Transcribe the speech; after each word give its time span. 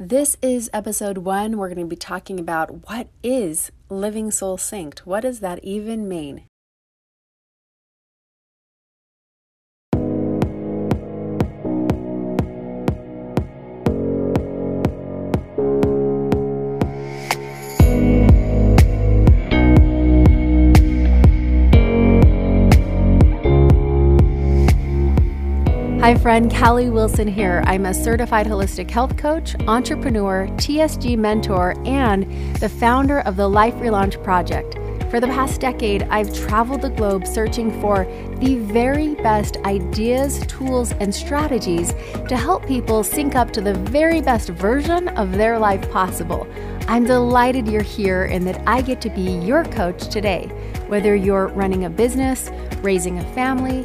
This 0.00 0.36
is 0.40 0.70
episode 0.72 1.18
one. 1.18 1.58
We're 1.58 1.74
going 1.74 1.80
to 1.80 1.84
be 1.84 1.96
talking 1.96 2.38
about 2.38 2.88
what 2.88 3.08
is 3.24 3.72
living 3.90 4.30
soul 4.30 4.56
synced? 4.56 5.00
What 5.00 5.22
does 5.22 5.40
that 5.40 5.58
even 5.64 6.08
mean? 6.08 6.44
Hi, 26.00 26.14
friend. 26.14 26.48
Kalli 26.48 26.92
Wilson 26.92 27.26
here. 27.26 27.60
I'm 27.66 27.84
a 27.84 27.92
certified 27.92 28.46
holistic 28.46 28.88
health 28.88 29.16
coach, 29.16 29.56
entrepreneur, 29.66 30.46
TSG 30.52 31.18
mentor, 31.18 31.74
and 31.84 32.54
the 32.58 32.68
founder 32.68 33.18
of 33.22 33.34
the 33.34 33.48
Life 33.48 33.74
Relaunch 33.74 34.22
Project. 34.22 34.74
For 35.10 35.18
the 35.18 35.26
past 35.26 35.60
decade, 35.60 36.04
I've 36.04 36.32
traveled 36.46 36.82
the 36.82 36.90
globe 36.90 37.26
searching 37.26 37.72
for 37.80 38.04
the 38.36 38.58
very 38.58 39.16
best 39.16 39.56
ideas, 39.64 40.46
tools, 40.46 40.92
and 41.00 41.12
strategies 41.12 41.92
to 42.28 42.36
help 42.36 42.64
people 42.68 43.02
sync 43.02 43.34
up 43.34 43.50
to 43.54 43.60
the 43.60 43.74
very 43.74 44.20
best 44.20 44.50
version 44.50 45.08
of 45.08 45.32
their 45.32 45.58
life 45.58 45.90
possible. 45.90 46.46
I'm 46.86 47.06
delighted 47.06 47.66
you're 47.66 47.82
here 47.82 48.26
and 48.26 48.46
that 48.46 48.62
I 48.68 48.82
get 48.82 49.00
to 49.00 49.10
be 49.10 49.38
your 49.38 49.64
coach 49.64 50.08
today. 50.08 50.46
Whether 50.86 51.16
you're 51.16 51.48
running 51.48 51.86
a 51.86 51.90
business, 51.90 52.52
raising 52.82 53.18
a 53.18 53.34
family, 53.34 53.84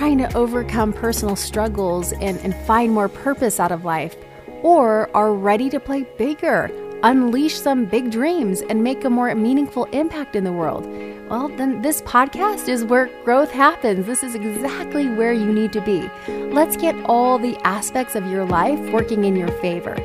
trying 0.00 0.16
to 0.16 0.34
overcome 0.34 0.94
personal 0.94 1.36
struggles 1.36 2.14
and, 2.14 2.38
and 2.38 2.54
find 2.64 2.90
more 2.90 3.06
purpose 3.06 3.60
out 3.60 3.70
of 3.70 3.84
life, 3.84 4.16
or 4.62 5.14
are 5.14 5.34
ready 5.34 5.68
to 5.68 5.78
play 5.78 6.06
bigger, 6.16 6.70
unleash 7.02 7.54
some 7.54 7.84
big 7.84 8.10
dreams, 8.10 8.62
and 8.62 8.82
make 8.82 9.04
a 9.04 9.10
more 9.10 9.34
meaningful 9.34 9.84
impact 9.92 10.34
in 10.34 10.42
the 10.42 10.52
world, 10.52 10.86
well, 11.28 11.48
then 11.48 11.82
this 11.82 12.00
podcast 12.00 12.66
is 12.66 12.82
where 12.82 13.10
growth 13.26 13.50
happens. 13.50 14.06
This 14.06 14.22
is 14.22 14.34
exactly 14.34 15.06
where 15.06 15.34
you 15.34 15.52
need 15.52 15.70
to 15.74 15.82
be. 15.82 16.10
Let's 16.50 16.78
get 16.78 16.96
all 17.04 17.38
the 17.38 17.58
aspects 17.58 18.14
of 18.14 18.26
your 18.26 18.46
life 18.46 18.80
working 18.92 19.26
in 19.26 19.36
your 19.36 19.52
favor. 19.60 19.98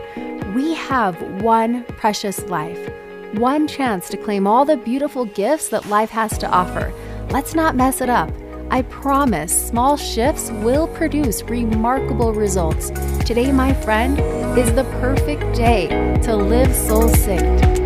We 0.54 0.74
have 0.74 1.16
one 1.42 1.86
precious 1.86 2.42
life, 2.48 2.92
one 3.36 3.66
chance 3.66 4.10
to 4.10 4.18
claim 4.18 4.46
all 4.46 4.66
the 4.66 4.76
beautiful 4.76 5.24
gifts 5.24 5.70
that 5.70 5.86
life 5.86 6.10
has 6.10 6.38
to 6.40 6.50
offer. 6.50 6.92
Let's 7.30 7.56
not 7.56 7.78
mess 7.78 8.02
it 8.02 8.10
up. 8.10 8.30
I 8.72 8.82
promise 8.84 9.68
small 9.68 9.96
shifts 9.96 10.50
will 10.52 10.88
produce 10.88 11.44
remarkable 11.44 12.34
results. 12.34 12.90
Today, 13.24 13.52
my 13.52 13.74
friend, 13.74 14.20
is 14.58 14.74
the 14.74 14.84
perfect 15.00 15.56
day 15.56 15.88
to 16.24 16.36
live 16.36 16.74
soul 16.76 17.10
synced. 17.10 17.85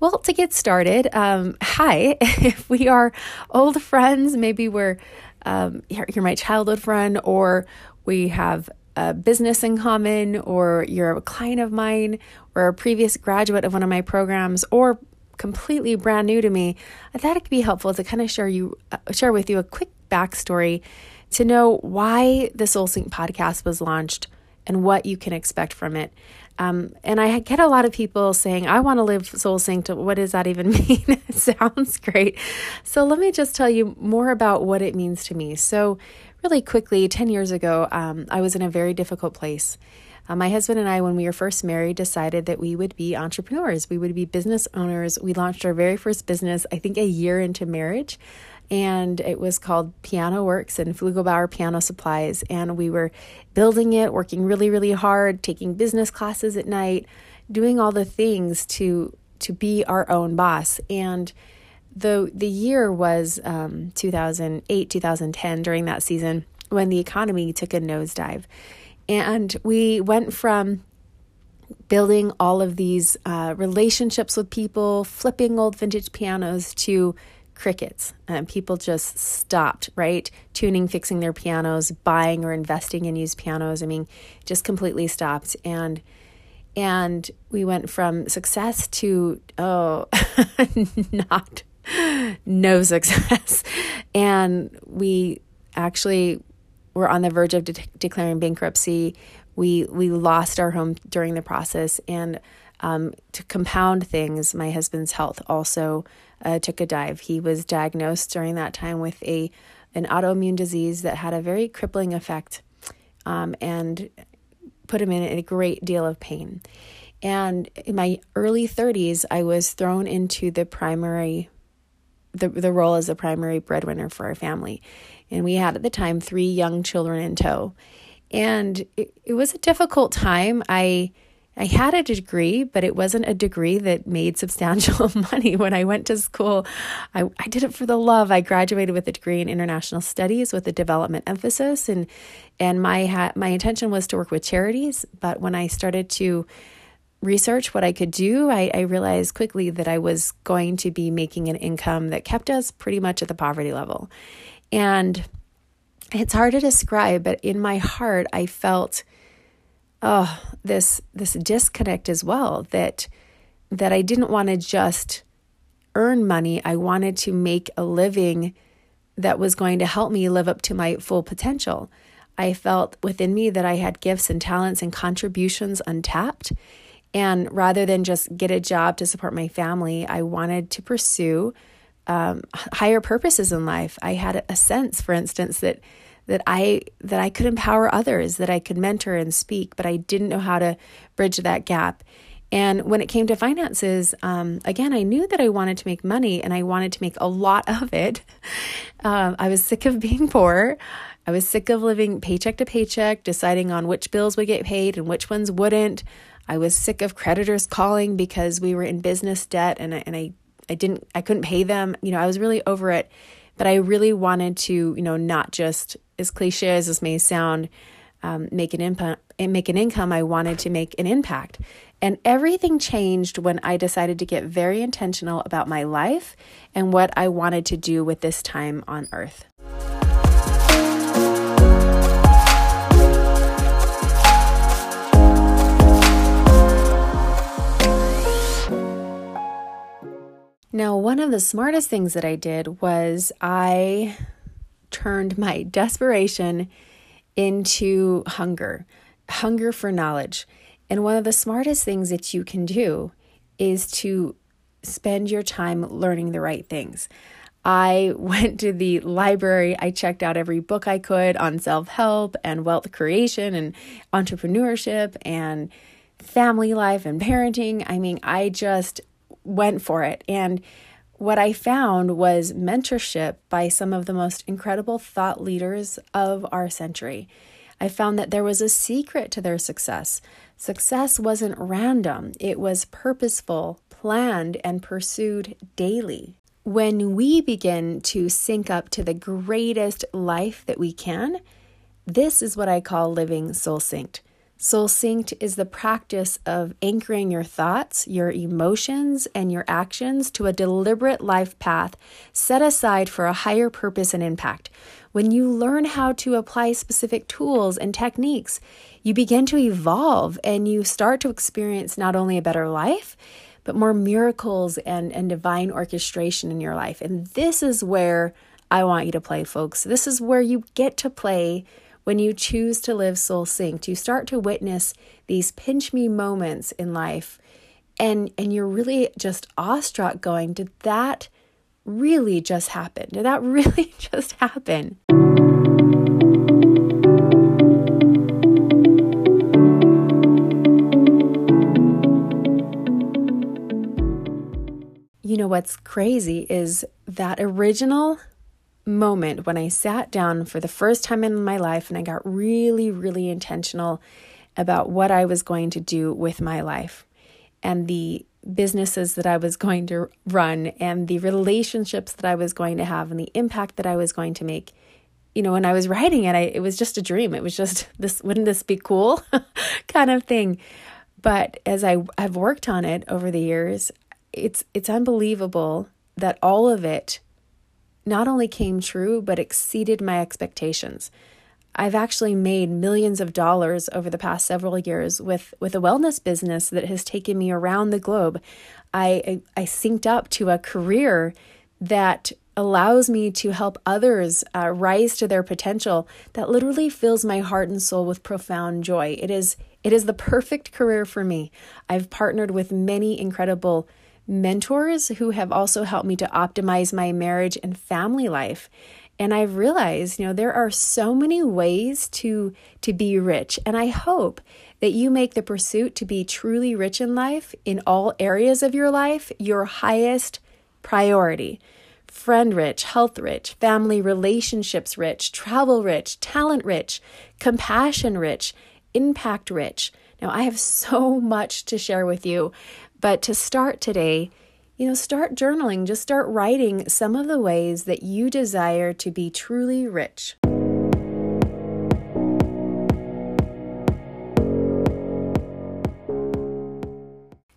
Well, 0.00 0.18
to 0.20 0.32
get 0.32 0.54
started, 0.54 1.14
um, 1.14 1.58
hi. 1.60 2.16
if 2.20 2.68
we 2.70 2.88
are 2.88 3.12
old 3.50 3.82
friends, 3.82 4.34
maybe 4.34 4.66
we're 4.66 4.96
um, 5.44 5.82
you're, 5.90 6.06
you're 6.14 6.24
my 6.24 6.34
childhood 6.34 6.80
friend, 6.80 7.20
or 7.22 7.66
we 8.06 8.28
have 8.28 8.70
a 8.96 9.12
business 9.12 9.62
in 9.62 9.76
common, 9.76 10.38
or 10.38 10.86
you're 10.88 11.10
a 11.10 11.20
client 11.20 11.60
of 11.60 11.70
mine, 11.70 12.18
or 12.54 12.68
a 12.68 12.74
previous 12.74 13.18
graduate 13.18 13.66
of 13.66 13.74
one 13.74 13.82
of 13.82 13.90
my 13.90 14.00
programs, 14.00 14.64
or 14.70 14.98
completely 15.36 15.96
brand 15.96 16.26
new 16.26 16.40
to 16.40 16.48
me. 16.48 16.76
I 17.14 17.18
thought 17.18 17.36
it 17.36 17.40
could 17.40 17.50
be 17.50 17.60
helpful 17.60 17.92
to 17.92 18.02
kind 18.02 18.22
of 18.22 18.30
share 18.30 18.48
you 18.48 18.78
uh, 18.92 18.96
share 19.10 19.34
with 19.34 19.50
you 19.50 19.58
a 19.58 19.62
quick 19.62 19.90
backstory 20.10 20.80
to 21.32 21.44
know 21.44 21.76
why 21.82 22.50
the 22.54 22.66
Soul 22.66 22.86
Sync 22.86 23.12
podcast 23.12 23.66
was 23.66 23.82
launched 23.82 24.28
and 24.66 24.82
what 24.82 25.04
you 25.04 25.18
can 25.18 25.34
expect 25.34 25.74
from 25.74 25.94
it. 25.94 26.10
Um, 26.60 26.92
and 27.02 27.18
I 27.18 27.38
get 27.38 27.58
a 27.58 27.66
lot 27.66 27.86
of 27.86 27.92
people 27.92 28.34
saying, 28.34 28.66
I 28.66 28.80
want 28.80 28.98
to 28.98 29.02
live 29.02 29.26
soul 29.26 29.58
synced. 29.58 29.96
What 29.96 30.14
does 30.14 30.32
that 30.32 30.46
even 30.46 30.70
mean? 30.88 31.04
it 31.08 31.34
sounds 31.34 31.98
great. 31.98 32.36
So 32.84 33.02
let 33.02 33.18
me 33.18 33.32
just 33.32 33.56
tell 33.56 33.70
you 33.70 33.96
more 33.98 34.30
about 34.30 34.66
what 34.66 34.82
it 34.82 34.94
means 34.94 35.24
to 35.24 35.34
me. 35.34 35.54
So, 35.54 35.96
really 36.44 36.60
quickly, 36.60 37.08
10 37.08 37.28
years 37.28 37.50
ago, 37.50 37.88
um, 37.90 38.26
I 38.30 38.42
was 38.42 38.54
in 38.54 38.60
a 38.60 38.68
very 38.68 38.92
difficult 38.92 39.32
place. 39.32 39.78
Uh, 40.28 40.36
my 40.36 40.50
husband 40.50 40.78
and 40.78 40.86
I, 40.86 41.00
when 41.00 41.16
we 41.16 41.24
were 41.24 41.32
first 41.32 41.64
married, 41.64 41.96
decided 41.96 42.44
that 42.44 42.60
we 42.60 42.76
would 42.76 42.94
be 42.94 43.16
entrepreneurs. 43.16 43.88
We 43.88 43.96
would 43.96 44.14
be 44.14 44.26
business 44.26 44.68
owners. 44.74 45.18
We 45.18 45.32
launched 45.32 45.64
our 45.64 45.72
very 45.72 45.96
first 45.96 46.26
business, 46.26 46.66
I 46.70 46.78
think, 46.78 46.98
a 46.98 47.06
year 47.06 47.40
into 47.40 47.64
marriage 47.64 48.18
and 48.70 49.20
it 49.20 49.40
was 49.40 49.58
called 49.58 50.00
Piano 50.02 50.44
Works 50.44 50.78
and 50.78 50.96
Flugelbauer 50.96 51.50
Piano 51.50 51.80
Supplies. 51.80 52.44
And 52.48 52.76
we 52.76 52.88
were 52.88 53.10
building 53.52 53.92
it, 53.92 54.12
working 54.12 54.44
really, 54.44 54.70
really 54.70 54.92
hard, 54.92 55.42
taking 55.42 55.74
business 55.74 56.10
classes 56.10 56.56
at 56.56 56.66
night, 56.66 57.06
doing 57.50 57.80
all 57.80 57.92
the 57.92 58.04
things 58.04 58.64
to 58.66 59.16
to 59.40 59.52
be 59.52 59.82
our 59.84 60.08
own 60.10 60.36
boss. 60.36 60.80
And 60.88 61.32
the 61.94 62.30
the 62.32 62.46
year 62.46 62.92
was 62.92 63.40
um, 63.42 63.90
2008, 63.96 64.88
2010. 64.88 65.62
During 65.62 65.84
that 65.86 66.02
season, 66.02 66.44
when 66.68 66.90
the 66.90 67.00
economy 67.00 67.52
took 67.52 67.74
a 67.74 67.80
nosedive, 67.80 68.44
and 69.08 69.56
we 69.64 70.00
went 70.00 70.32
from 70.32 70.84
building 71.88 72.32
all 72.38 72.62
of 72.62 72.76
these 72.76 73.16
uh, 73.26 73.54
relationships 73.56 74.36
with 74.36 74.50
people, 74.50 75.02
flipping 75.02 75.58
old 75.58 75.76
vintage 75.76 76.12
pianos 76.12 76.74
to 76.74 77.16
crickets. 77.60 78.14
and 78.26 78.48
people 78.48 78.78
just 78.78 79.18
stopped, 79.18 79.90
right? 79.94 80.30
Tuning, 80.54 80.88
fixing 80.88 81.20
their 81.20 81.34
pianos, 81.34 81.90
buying 81.90 82.42
or 82.42 82.54
investing 82.54 83.04
in 83.04 83.16
used 83.16 83.36
pianos. 83.36 83.82
I 83.82 83.86
mean, 83.86 84.08
just 84.46 84.64
completely 84.64 85.06
stopped. 85.06 85.56
And 85.62 86.00
and 86.74 87.30
we 87.50 87.64
went 87.66 87.90
from 87.90 88.28
success 88.28 88.86
to 88.88 89.40
oh, 89.58 90.08
not 91.12 91.62
no 92.46 92.82
success. 92.82 93.62
And 94.14 94.78
we 94.86 95.42
actually 95.76 96.42
were 96.94 97.10
on 97.10 97.20
the 97.20 97.30
verge 97.30 97.52
of 97.52 97.64
de- 97.64 97.74
declaring 97.98 98.38
bankruptcy. 98.38 99.16
We 99.54 99.84
we 99.90 100.10
lost 100.10 100.58
our 100.58 100.70
home 100.70 100.94
during 101.10 101.34
the 101.34 101.42
process, 101.42 102.00
and 102.08 102.40
um, 102.80 103.12
to 103.32 103.42
compound 103.44 104.06
things, 104.06 104.54
my 104.54 104.70
husband's 104.70 105.12
health 105.12 105.42
also 105.46 106.06
uh, 106.44 106.58
took 106.58 106.80
a 106.80 106.86
dive. 106.86 107.20
He 107.20 107.40
was 107.40 107.64
diagnosed 107.64 108.30
during 108.30 108.54
that 108.56 108.74
time 108.74 109.00
with 109.00 109.22
a 109.22 109.50
an 109.94 110.06
autoimmune 110.06 110.54
disease 110.54 111.02
that 111.02 111.16
had 111.16 111.34
a 111.34 111.40
very 111.40 111.66
crippling 111.68 112.14
effect 112.14 112.62
um, 113.26 113.56
and 113.60 114.08
put 114.86 115.02
him 115.02 115.10
in 115.10 115.22
a 115.22 115.42
great 115.42 115.84
deal 115.84 116.06
of 116.06 116.20
pain. 116.20 116.60
And 117.22 117.68
in 117.84 117.94
my 117.96 118.18
early 118.34 118.66
30s, 118.66 119.24
I 119.30 119.42
was 119.42 119.72
thrown 119.72 120.06
into 120.06 120.50
the 120.50 120.64
primary, 120.64 121.50
the, 122.32 122.48
the 122.48 122.72
role 122.72 122.94
as 122.94 123.08
the 123.08 123.14
primary 123.14 123.58
breadwinner 123.58 124.08
for 124.08 124.26
our 124.26 124.34
family. 124.34 124.82
And 125.30 125.44
we 125.44 125.54
had 125.54 125.76
at 125.76 125.82
the 125.82 125.90
time 125.90 126.20
three 126.20 126.48
young 126.48 126.82
children 126.82 127.22
in 127.22 127.36
tow. 127.36 127.74
And 128.30 128.86
it, 128.96 129.12
it 129.24 129.34
was 129.34 129.54
a 129.54 129.58
difficult 129.58 130.12
time. 130.12 130.62
I 130.68 131.12
I 131.60 131.66
had 131.66 131.92
a 131.92 132.02
degree, 132.02 132.64
but 132.64 132.84
it 132.84 132.96
wasn't 132.96 133.28
a 133.28 133.34
degree 133.34 133.76
that 133.76 134.06
made 134.06 134.38
substantial 134.38 135.12
money. 135.30 135.56
When 135.56 135.74
I 135.74 135.84
went 135.84 136.06
to 136.06 136.16
school, 136.16 136.66
I, 137.14 137.24
I 137.38 137.48
did 137.48 137.64
it 137.64 137.74
for 137.74 137.84
the 137.84 137.98
love. 137.98 138.30
I 138.30 138.40
graduated 138.40 138.94
with 138.94 139.06
a 139.08 139.12
degree 139.12 139.42
in 139.42 139.48
international 139.50 140.00
studies 140.00 140.54
with 140.54 140.66
a 140.66 140.72
development 140.72 141.24
emphasis, 141.26 141.90
and 141.90 142.06
and 142.58 142.80
my 142.80 143.04
ha- 143.04 143.32
my 143.36 143.48
intention 143.48 143.90
was 143.90 144.06
to 144.06 144.16
work 144.16 144.30
with 144.30 144.42
charities. 144.42 145.04
But 145.20 145.42
when 145.42 145.54
I 145.54 145.66
started 145.66 146.08
to 146.10 146.46
research 147.20 147.74
what 147.74 147.84
I 147.84 147.92
could 147.92 148.10
do, 148.10 148.48
I, 148.48 148.70
I 148.72 148.80
realized 148.80 149.34
quickly 149.34 149.68
that 149.68 149.86
I 149.86 149.98
was 149.98 150.32
going 150.44 150.78
to 150.78 150.90
be 150.90 151.10
making 151.10 151.48
an 151.48 151.56
income 151.56 152.08
that 152.08 152.24
kept 152.24 152.48
us 152.48 152.70
pretty 152.70 153.00
much 153.00 153.20
at 153.20 153.28
the 153.28 153.34
poverty 153.34 153.74
level, 153.74 154.10
and 154.72 155.22
it's 156.10 156.32
hard 156.32 156.52
to 156.52 156.60
describe. 156.60 157.22
But 157.22 157.38
in 157.42 157.60
my 157.60 157.76
heart, 157.76 158.28
I 158.32 158.46
felt 158.46 159.04
oh 160.02 160.40
this 160.62 161.00
this 161.14 161.34
disconnect 161.34 162.08
as 162.08 162.24
well 162.24 162.66
that 162.70 163.08
that 163.70 163.92
I 163.92 164.02
didn't 164.02 164.30
want 164.30 164.48
to 164.48 164.56
just 164.56 165.22
earn 165.94 166.26
money 166.26 166.64
I 166.64 166.76
wanted 166.76 167.16
to 167.18 167.32
make 167.32 167.70
a 167.76 167.84
living 167.84 168.54
that 169.22 169.38
was 169.38 169.54
going 169.54 169.78
to 169.78 169.86
help 169.86 170.12
me 170.12 170.28
live 170.28 170.48
up 170.48 170.62
to 170.62 170.74
my 170.74 170.96
full 170.96 171.22
potential. 171.22 171.90
I 172.38 172.52
felt 172.52 172.96
within 173.02 173.34
me 173.34 173.50
that 173.50 173.64
I 173.64 173.76
had 173.76 174.00
gifts 174.00 174.30
and 174.30 174.40
talents 174.40 174.82
and 174.82 174.92
contributions 174.92 175.82
untapped. 175.86 176.52
And 177.12 177.52
rather 177.52 177.84
than 177.84 178.04
just 178.04 178.34
get 178.36 178.50
a 178.50 178.60
job 178.60 178.96
to 178.98 179.06
support 179.06 179.34
my 179.34 179.48
family, 179.48 180.06
I 180.06 180.22
wanted 180.22 180.70
to 180.70 180.82
pursue 180.82 181.52
um, 182.06 182.42
higher 182.54 183.00
purposes 183.00 183.52
in 183.52 183.66
life. 183.66 183.98
I 184.00 184.14
had 184.14 184.44
a 184.48 184.56
sense, 184.56 185.00
for 185.00 185.12
instance, 185.12 185.60
that 185.60 185.80
that 186.26 186.42
I 186.46 186.82
that 187.00 187.20
I 187.20 187.30
could 187.30 187.46
empower 187.46 187.92
others, 187.94 188.36
that 188.36 188.50
I 188.50 188.58
could 188.58 188.78
mentor 188.78 189.16
and 189.16 189.32
speak, 189.34 189.76
but 189.76 189.86
I 189.86 189.96
didn't 189.96 190.28
know 190.28 190.38
how 190.38 190.58
to 190.58 190.76
bridge 191.16 191.38
that 191.38 191.64
gap. 191.64 192.04
And 192.52 192.82
when 192.82 193.00
it 193.00 193.08
came 193.08 193.26
to 193.28 193.36
finances, 193.36 194.14
um, 194.22 194.60
again, 194.64 194.92
I 194.92 195.02
knew 195.02 195.26
that 195.28 195.40
I 195.40 195.48
wanted 195.48 195.78
to 195.78 195.86
make 195.86 196.02
money 196.02 196.42
and 196.42 196.52
I 196.52 196.64
wanted 196.64 196.92
to 196.92 197.02
make 197.02 197.14
a 197.18 197.28
lot 197.28 197.64
of 197.82 197.94
it. 197.94 198.22
Um, 199.04 199.36
I 199.38 199.48
was 199.48 199.62
sick 199.62 199.86
of 199.86 200.00
being 200.00 200.28
poor. 200.28 200.76
I 201.26 201.30
was 201.30 201.46
sick 201.46 201.68
of 201.68 201.82
living 201.82 202.20
paycheck 202.20 202.56
to 202.56 202.64
paycheck, 202.64 203.22
deciding 203.22 203.70
on 203.70 203.86
which 203.86 204.10
bills 204.10 204.36
would 204.36 204.46
get 204.46 204.64
paid 204.64 204.96
and 204.96 205.06
which 205.06 205.30
ones 205.30 205.50
wouldn't. 205.50 206.02
I 206.48 206.58
was 206.58 206.74
sick 206.74 207.02
of 207.02 207.14
creditors 207.14 207.66
calling 207.66 208.16
because 208.16 208.60
we 208.60 208.74
were 208.74 208.82
in 208.82 209.00
business 209.00 209.46
debt 209.46 209.76
and 209.78 209.94
I, 209.94 210.02
and 210.06 210.16
I, 210.16 210.32
I 210.68 210.74
didn't 210.74 211.06
I 211.14 211.20
couldn't 211.20 211.42
pay 211.42 211.62
them. 211.62 211.94
You 212.02 212.10
know, 212.10 212.18
I 212.18 212.26
was 212.26 212.38
really 212.38 212.62
over 212.66 212.90
it. 212.90 213.10
But 213.56 213.66
I 213.66 213.74
really 213.76 214.12
wanted 214.14 214.56
to, 214.56 214.94
you 214.96 215.02
know, 215.02 215.18
not 215.18 215.52
just 215.52 215.96
as 216.20 216.30
cliche 216.30 216.68
as 216.68 216.86
this 216.86 217.02
may 217.02 217.18
sound, 217.18 217.68
um, 218.22 218.48
make 218.52 218.74
an 218.74 218.80
impact, 218.80 219.20
make 219.40 219.68
an 219.68 219.76
income. 219.76 220.12
I 220.12 220.22
wanted 220.22 220.58
to 220.60 220.70
make 220.70 220.94
an 220.98 221.06
impact, 221.06 221.58
and 222.02 222.18
everything 222.24 222.78
changed 222.78 223.38
when 223.38 223.58
I 223.62 223.76
decided 223.76 224.18
to 224.20 224.26
get 224.26 224.44
very 224.44 224.82
intentional 224.82 225.42
about 225.44 225.66
my 225.66 225.82
life 225.82 226.36
and 226.74 226.92
what 226.92 227.10
I 227.16 227.28
wanted 227.28 227.66
to 227.66 227.76
do 227.76 228.04
with 228.04 228.20
this 228.20 228.42
time 228.42 228.84
on 228.86 229.08
Earth. 229.12 229.46
Now, 240.72 240.96
one 240.96 241.18
of 241.18 241.32
the 241.32 241.40
smartest 241.40 241.90
things 241.90 242.12
that 242.14 242.24
I 242.24 242.36
did 242.36 242.80
was 242.80 243.32
I 243.40 244.16
turned 244.90 245.38
my 245.38 245.62
desperation 245.62 246.68
into 247.36 248.22
hunger, 248.26 248.86
hunger 249.28 249.72
for 249.72 249.92
knowledge. 249.92 250.46
And 250.88 251.04
one 251.04 251.16
of 251.16 251.24
the 251.24 251.32
smartest 251.32 251.84
things 251.84 252.10
that 252.10 252.34
you 252.34 252.44
can 252.44 252.66
do 252.66 253.12
is 253.58 253.90
to 253.90 254.34
spend 254.82 255.30
your 255.30 255.42
time 255.42 255.86
learning 255.88 256.32
the 256.32 256.40
right 256.40 256.66
things. 256.66 257.08
I 257.64 258.14
went 258.16 258.60
to 258.60 258.72
the 258.72 259.00
library. 259.00 259.76
I 259.78 259.90
checked 259.90 260.22
out 260.22 260.36
every 260.36 260.60
book 260.60 260.88
I 260.88 260.98
could 260.98 261.36
on 261.36 261.58
self 261.58 261.88
help 261.88 262.36
and 262.42 262.64
wealth 262.64 262.90
creation 262.92 263.54
and 263.54 263.74
entrepreneurship 264.12 265.16
and 265.22 265.70
family 266.18 266.74
life 266.74 267.06
and 267.06 267.20
parenting. 267.20 267.84
I 267.86 267.98
mean, 267.98 268.18
I 268.22 268.48
just 268.48 269.00
went 269.44 269.82
for 269.82 270.02
it. 270.02 270.24
And 270.28 270.60
what 271.20 271.38
I 271.38 271.52
found 271.52 272.16
was 272.16 272.54
mentorship 272.54 273.36
by 273.50 273.68
some 273.68 273.92
of 273.92 274.06
the 274.06 274.14
most 274.14 274.42
incredible 274.46 274.98
thought 274.98 275.38
leaders 275.38 275.98
of 276.14 276.46
our 276.50 276.70
century. 276.70 277.28
I 277.78 277.90
found 277.90 278.18
that 278.18 278.30
there 278.30 278.42
was 278.42 278.62
a 278.62 278.70
secret 278.70 279.30
to 279.32 279.42
their 279.42 279.58
success. 279.58 280.22
Success 280.56 281.20
wasn't 281.20 281.58
random, 281.58 282.32
it 282.40 282.58
was 282.58 282.86
purposeful, 282.86 283.80
planned, 283.90 284.56
and 284.64 284.82
pursued 284.82 285.56
daily. 285.76 286.36
When 286.64 287.14
we 287.14 287.42
begin 287.42 288.00
to 288.02 288.30
sync 288.30 288.70
up 288.70 288.88
to 288.88 289.04
the 289.04 289.12
greatest 289.12 290.06
life 290.14 290.64
that 290.64 290.78
we 290.78 290.90
can, 290.90 291.40
this 292.06 292.40
is 292.40 292.56
what 292.56 292.70
I 292.70 292.80
call 292.80 293.12
living 293.12 293.52
soul 293.52 293.78
synced. 293.78 294.20
Soul 294.62 294.88
synced 294.88 295.32
is 295.40 295.56
the 295.56 295.64
practice 295.64 296.38
of 296.44 296.74
anchoring 296.82 297.30
your 297.30 297.42
thoughts, 297.42 298.06
your 298.06 298.30
emotions, 298.30 299.26
and 299.34 299.50
your 299.50 299.64
actions 299.66 300.30
to 300.32 300.44
a 300.44 300.52
deliberate 300.52 301.22
life 301.22 301.58
path 301.58 301.96
set 302.34 302.60
aside 302.60 303.08
for 303.08 303.24
a 303.24 303.32
higher 303.32 303.70
purpose 303.70 304.12
and 304.12 304.22
impact. 304.22 304.68
When 305.12 305.30
you 305.30 305.50
learn 305.50 305.86
how 305.86 306.12
to 306.12 306.34
apply 306.34 306.72
specific 306.72 307.26
tools 307.26 307.78
and 307.78 307.94
techniques, 307.94 308.60
you 309.02 309.14
begin 309.14 309.46
to 309.46 309.56
evolve 309.56 310.38
and 310.44 310.68
you 310.68 310.84
start 310.84 311.20
to 311.20 311.30
experience 311.30 311.96
not 311.96 312.14
only 312.14 312.36
a 312.36 312.42
better 312.42 312.68
life, 312.68 313.16
but 313.64 313.74
more 313.74 313.94
miracles 313.94 314.76
and, 314.76 315.10
and 315.10 315.30
divine 315.30 315.70
orchestration 315.70 316.50
in 316.50 316.60
your 316.60 316.74
life. 316.74 317.00
And 317.00 317.28
this 317.28 317.62
is 317.62 317.82
where 317.82 318.34
I 318.70 318.84
want 318.84 319.06
you 319.06 319.12
to 319.12 319.22
play, 319.22 319.42
folks. 319.42 319.84
This 319.84 320.06
is 320.06 320.20
where 320.20 320.42
you 320.42 320.64
get 320.74 320.98
to 320.98 321.08
play 321.08 321.64
when 322.10 322.18
you 322.18 322.32
choose 322.32 322.80
to 322.80 322.92
live 322.92 323.16
soul 323.16 323.46
synced, 323.46 323.86
you 323.86 323.94
start 323.94 324.26
to 324.26 324.40
witness 324.40 324.94
these 325.28 325.52
pinch 325.52 325.92
me 325.92 326.08
moments 326.08 326.72
in 326.72 326.92
life 326.92 327.38
and 328.00 328.32
and 328.36 328.52
you're 328.52 328.66
really 328.66 329.10
just 329.16 329.46
awestruck 329.56 330.20
going, 330.20 330.52
did 330.52 330.70
that 330.80 331.28
really 331.84 332.40
just 332.40 332.70
happen? 332.70 333.06
Did 333.12 333.24
that 333.26 333.40
really 333.44 333.94
just 333.96 334.32
happen? 334.32 334.96
You 345.22 345.36
know 345.36 345.46
what's 345.46 345.76
crazy 345.76 346.44
is 346.50 346.84
that 347.06 347.38
original 347.38 348.18
moment 348.86 349.46
when 349.46 349.56
I 349.56 349.68
sat 349.68 350.10
down 350.10 350.44
for 350.44 350.60
the 350.60 350.68
first 350.68 351.04
time 351.04 351.24
in 351.24 351.42
my 351.42 351.56
life 351.56 351.90
and 351.90 351.98
I 351.98 352.02
got 352.02 352.22
really, 352.24 352.90
really 352.90 353.28
intentional 353.28 354.00
about 354.56 354.90
what 354.90 355.10
I 355.10 355.24
was 355.24 355.42
going 355.42 355.70
to 355.70 355.80
do 355.80 356.12
with 356.12 356.40
my 356.40 356.60
life 356.60 357.06
and 357.62 357.86
the 357.86 358.26
businesses 358.54 359.14
that 359.14 359.26
I 359.26 359.36
was 359.36 359.56
going 359.56 359.86
to 359.88 360.08
run 360.26 360.68
and 360.78 361.08
the 361.08 361.18
relationships 361.18 362.12
that 362.12 362.24
I 362.24 362.34
was 362.34 362.52
going 362.52 362.78
to 362.78 362.84
have 362.84 363.10
and 363.10 363.20
the 363.20 363.30
impact 363.34 363.76
that 363.76 363.86
I 363.86 363.96
was 363.96 364.12
going 364.12 364.34
to 364.34 364.44
make. 364.44 364.72
You 365.34 365.42
know, 365.42 365.52
when 365.52 365.66
I 365.66 365.72
was 365.72 365.88
writing 365.88 366.24
it, 366.24 366.34
I, 366.34 366.40
it 366.40 366.60
was 366.60 366.76
just 366.76 366.98
a 366.98 367.02
dream. 367.02 367.34
It 367.34 367.42
was 367.42 367.56
just 367.56 367.88
this, 367.98 368.22
wouldn't 368.22 368.46
this 368.46 368.62
be 368.62 368.76
cool 368.76 369.22
kind 369.88 370.10
of 370.10 370.24
thing. 370.24 370.58
But 371.20 371.60
as 371.66 371.84
I 371.84 371.98
have 372.16 372.34
worked 372.34 372.68
on 372.68 372.84
it 372.84 373.04
over 373.08 373.30
the 373.30 373.40
years, 373.40 373.92
it's 374.32 374.64
it's 374.72 374.88
unbelievable 374.88 375.88
that 376.16 376.38
all 376.42 376.68
of 376.68 376.84
it 376.84 377.20
not 378.10 378.28
only 378.28 378.48
came 378.48 378.80
true, 378.80 379.22
but 379.22 379.38
exceeded 379.38 380.02
my 380.02 380.20
expectations. 380.20 381.10
I've 381.74 381.94
actually 381.94 382.34
made 382.34 382.68
millions 382.68 383.20
of 383.20 383.32
dollars 383.32 383.88
over 383.92 384.10
the 384.10 384.18
past 384.18 384.44
several 384.44 384.76
years 384.76 385.22
with, 385.22 385.54
with 385.60 385.74
a 385.74 385.80
wellness 385.80 386.22
business 386.22 386.68
that 386.68 386.84
has 386.84 387.04
taken 387.04 387.38
me 387.38 387.50
around 387.50 387.90
the 387.90 387.98
globe. 387.98 388.42
I, 388.92 389.40
I, 389.56 389.62
I 389.62 389.64
synced 389.64 390.04
up 390.04 390.28
to 390.30 390.50
a 390.50 390.58
career 390.58 391.32
that 391.80 392.32
allows 392.56 393.08
me 393.08 393.30
to 393.30 393.50
help 393.50 393.78
others 393.86 394.44
uh, 394.54 394.68
rise 394.70 395.16
to 395.16 395.28
their 395.28 395.42
potential 395.42 396.06
that 396.34 396.50
literally 396.50 396.90
fills 396.90 397.24
my 397.24 397.38
heart 397.38 397.68
and 397.68 397.80
soul 397.80 398.04
with 398.04 398.22
profound 398.22 398.84
joy. 398.84 399.16
It 399.18 399.30
is 399.30 399.56
it 399.82 399.94
is 399.94 400.04
the 400.04 400.12
perfect 400.12 400.72
career 400.72 401.06
for 401.06 401.24
me. 401.24 401.50
I've 401.88 402.10
partnered 402.10 402.50
with 402.50 402.70
many 402.70 403.18
incredible 403.18 403.88
mentors 404.30 405.08
who 405.08 405.30
have 405.30 405.50
also 405.50 405.82
helped 405.82 406.06
me 406.06 406.14
to 406.16 406.26
optimize 406.28 406.92
my 406.92 407.10
marriage 407.10 407.58
and 407.62 407.76
family 407.76 408.28
life. 408.28 408.70
And 409.18 409.34
I've 409.34 409.56
realized, 409.56 410.18
you 410.18 410.26
know, 410.26 410.32
there 410.32 410.52
are 410.52 410.70
so 410.70 411.14
many 411.14 411.42
ways 411.42 412.08
to 412.08 412.54
to 412.80 412.92
be 412.94 413.18
rich, 413.18 413.58
and 413.66 413.76
I 413.76 413.88
hope 413.88 414.40
that 414.78 414.92
you 414.92 415.10
make 415.10 415.34
the 415.34 415.42
pursuit 415.42 415.94
to 415.96 416.06
be 416.06 416.24
truly 416.24 416.74
rich 416.74 417.02
in 417.02 417.14
life 417.14 417.54
in 417.66 417.82
all 417.86 418.14
areas 418.18 418.62
of 418.62 418.74
your 418.74 418.90
life 418.90 419.30
your 419.38 419.66
highest 419.66 420.38
priority. 420.82 421.60
Friend 422.06 422.54
rich, 422.54 422.84
health 422.84 423.18
rich, 423.18 423.54
family 423.54 424.00
relationships 424.00 424.96
rich, 424.96 425.32
travel 425.32 425.82
rich, 425.82 426.18
talent 426.20 426.64
rich, 426.64 427.02
compassion 427.38 428.16
rich, 428.16 428.54
impact 428.94 429.50
rich. 429.50 429.92
Now, 430.20 430.30
I 430.30 430.42
have 430.42 430.58
so 430.84 431.20
much 431.20 431.64
to 431.66 431.78
share 431.78 432.06
with 432.06 432.24
you, 432.24 432.52
but 433.00 433.22
to 433.22 433.34
start 433.34 433.80
today, 433.80 434.30
you 434.76 434.86
know, 434.86 434.94
start 434.94 435.34
journaling, 435.34 435.86
just 435.86 436.02
start 436.02 436.28
writing 436.28 436.88
some 436.88 437.16
of 437.16 437.28
the 437.28 437.38
ways 437.38 437.84
that 437.84 438.02
you 438.02 438.28
desire 438.30 438.92
to 438.92 439.10
be 439.10 439.30
truly 439.30 439.86
rich. 439.86 440.36